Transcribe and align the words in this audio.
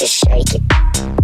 Just 0.00 0.24
shake 0.24 0.54
it. 0.54 1.19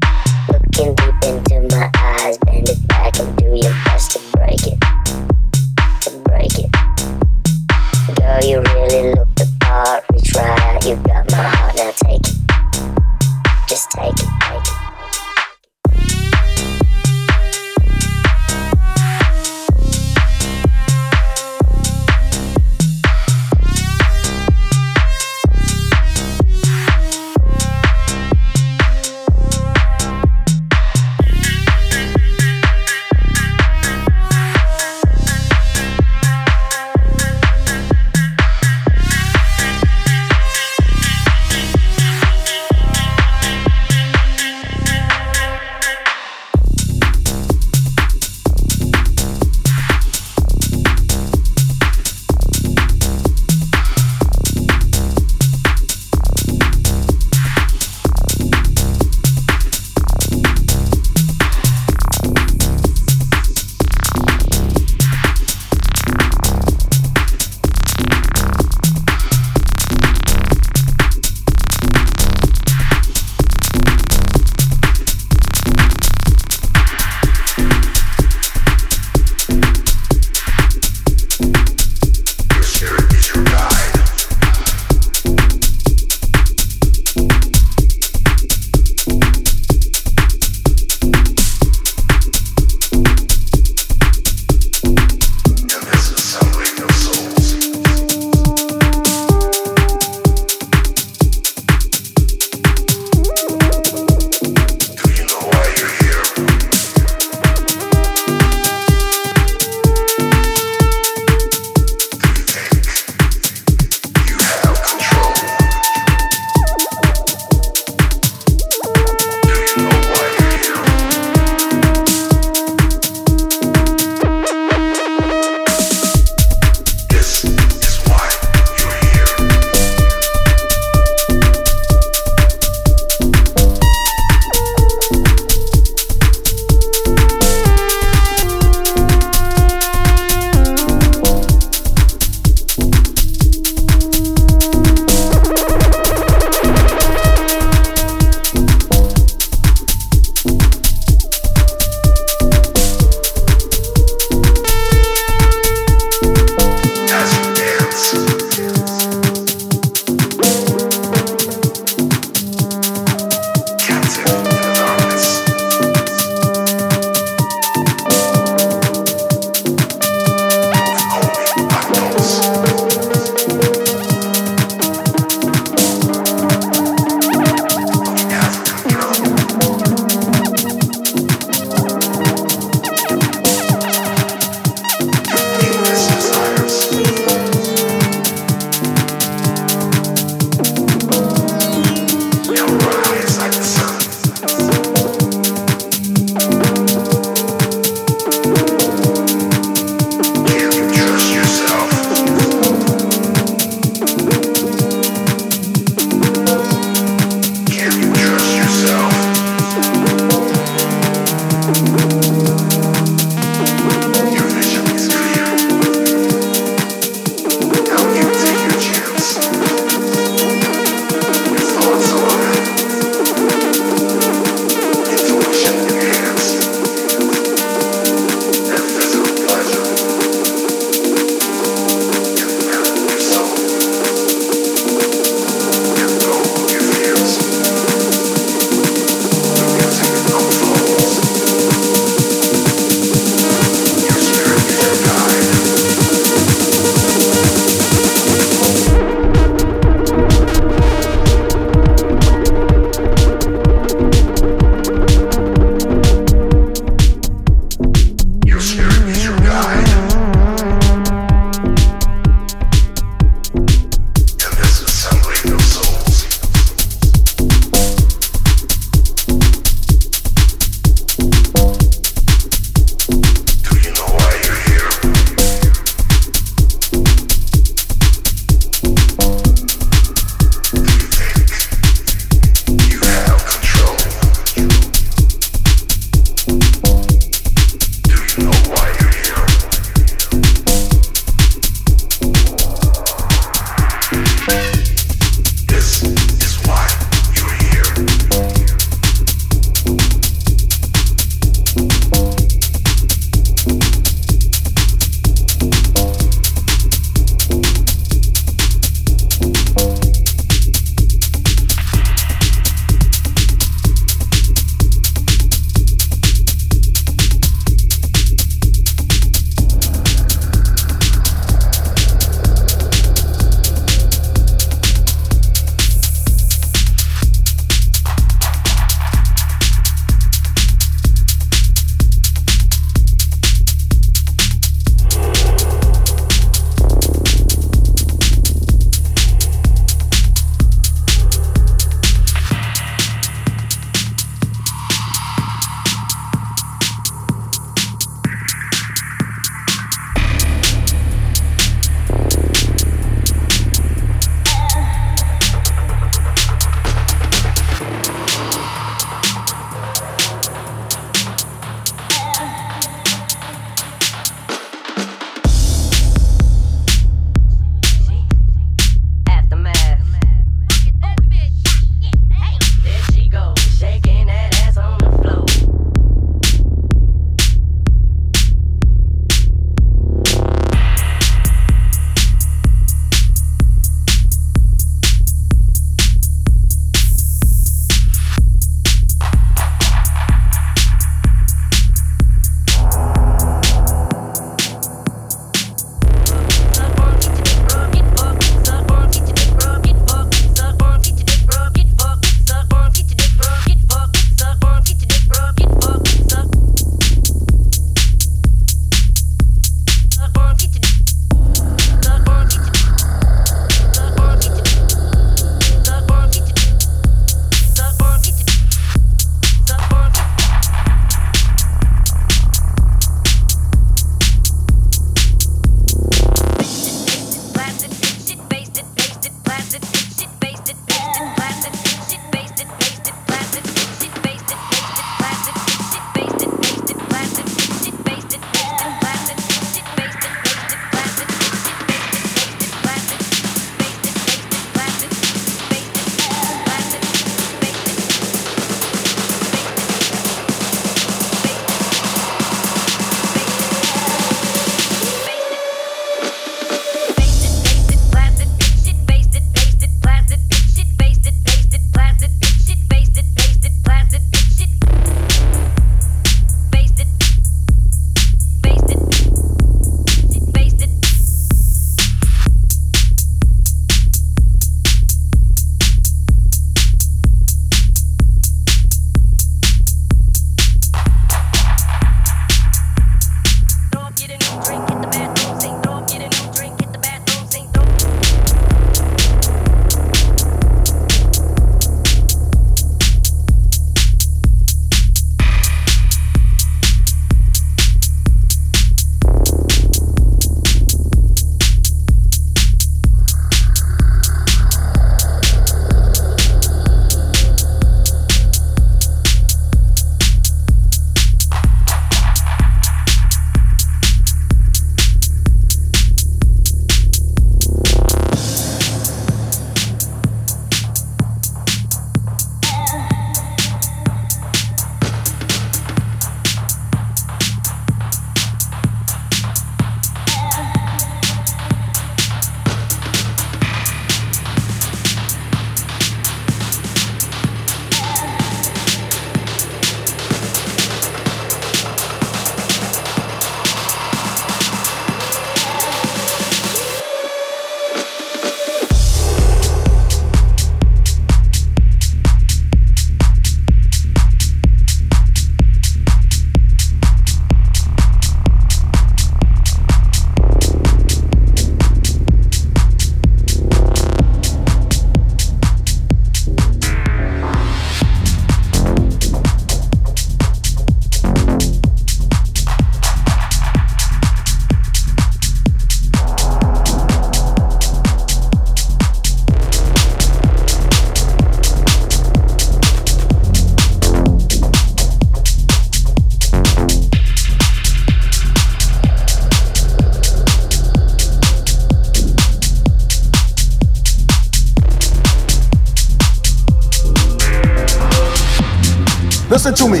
Listen 599.66 599.90
to 599.90 599.92
me. 599.92 600.00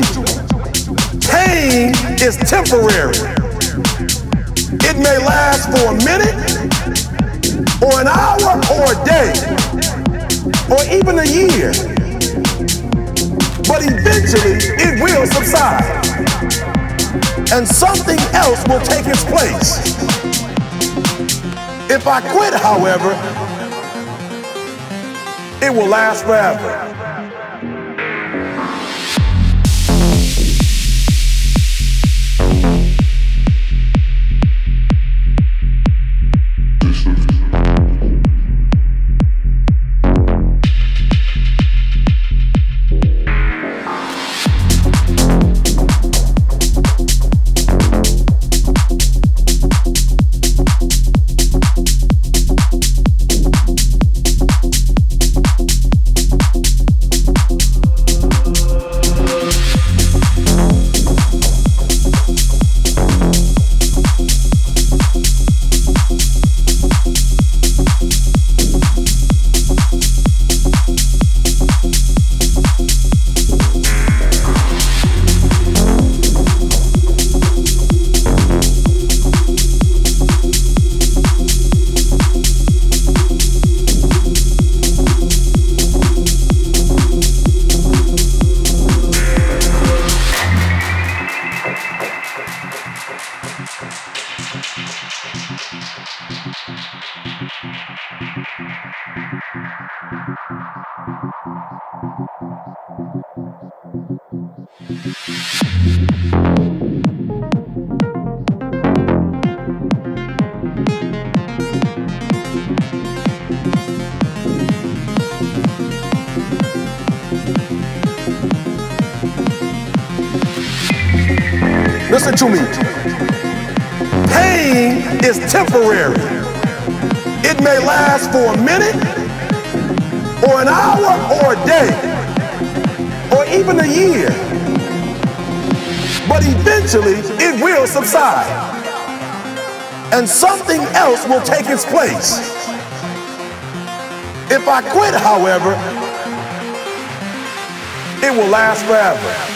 Pain 1.22 1.92
is 2.20 2.36
temporary. 2.36 3.25
To 122.36 122.50
me. 122.50 122.58
Pain 124.28 125.24
is 125.24 125.38
temporary. 125.50 126.20
It 127.48 127.62
may 127.64 127.78
last 127.78 128.30
for 128.30 128.52
a 128.52 128.56
minute, 128.62 128.94
or 130.46 130.60
an 130.60 130.68
hour, 130.68 131.16
or 131.32 131.54
a 131.54 131.66
day, 131.66 131.88
or 133.34 133.46
even 133.46 133.80
a 133.80 133.86
year. 133.86 134.28
But 136.28 136.44
eventually, 136.44 137.20
it 137.42 137.62
will 137.62 137.86
subside. 137.86 138.46
And 140.12 140.28
something 140.28 140.82
else 140.94 141.26
will 141.26 141.40
take 141.40 141.70
its 141.70 141.86
place. 141.86 142.38
If 144.50 144.68
I 144.68 144.82
quit, 144.92 145.14
however, 145.14 145.72
it 148.22 148.30
will 148.36 148.50
last 148.50 148.84
forever. 148.84 149.55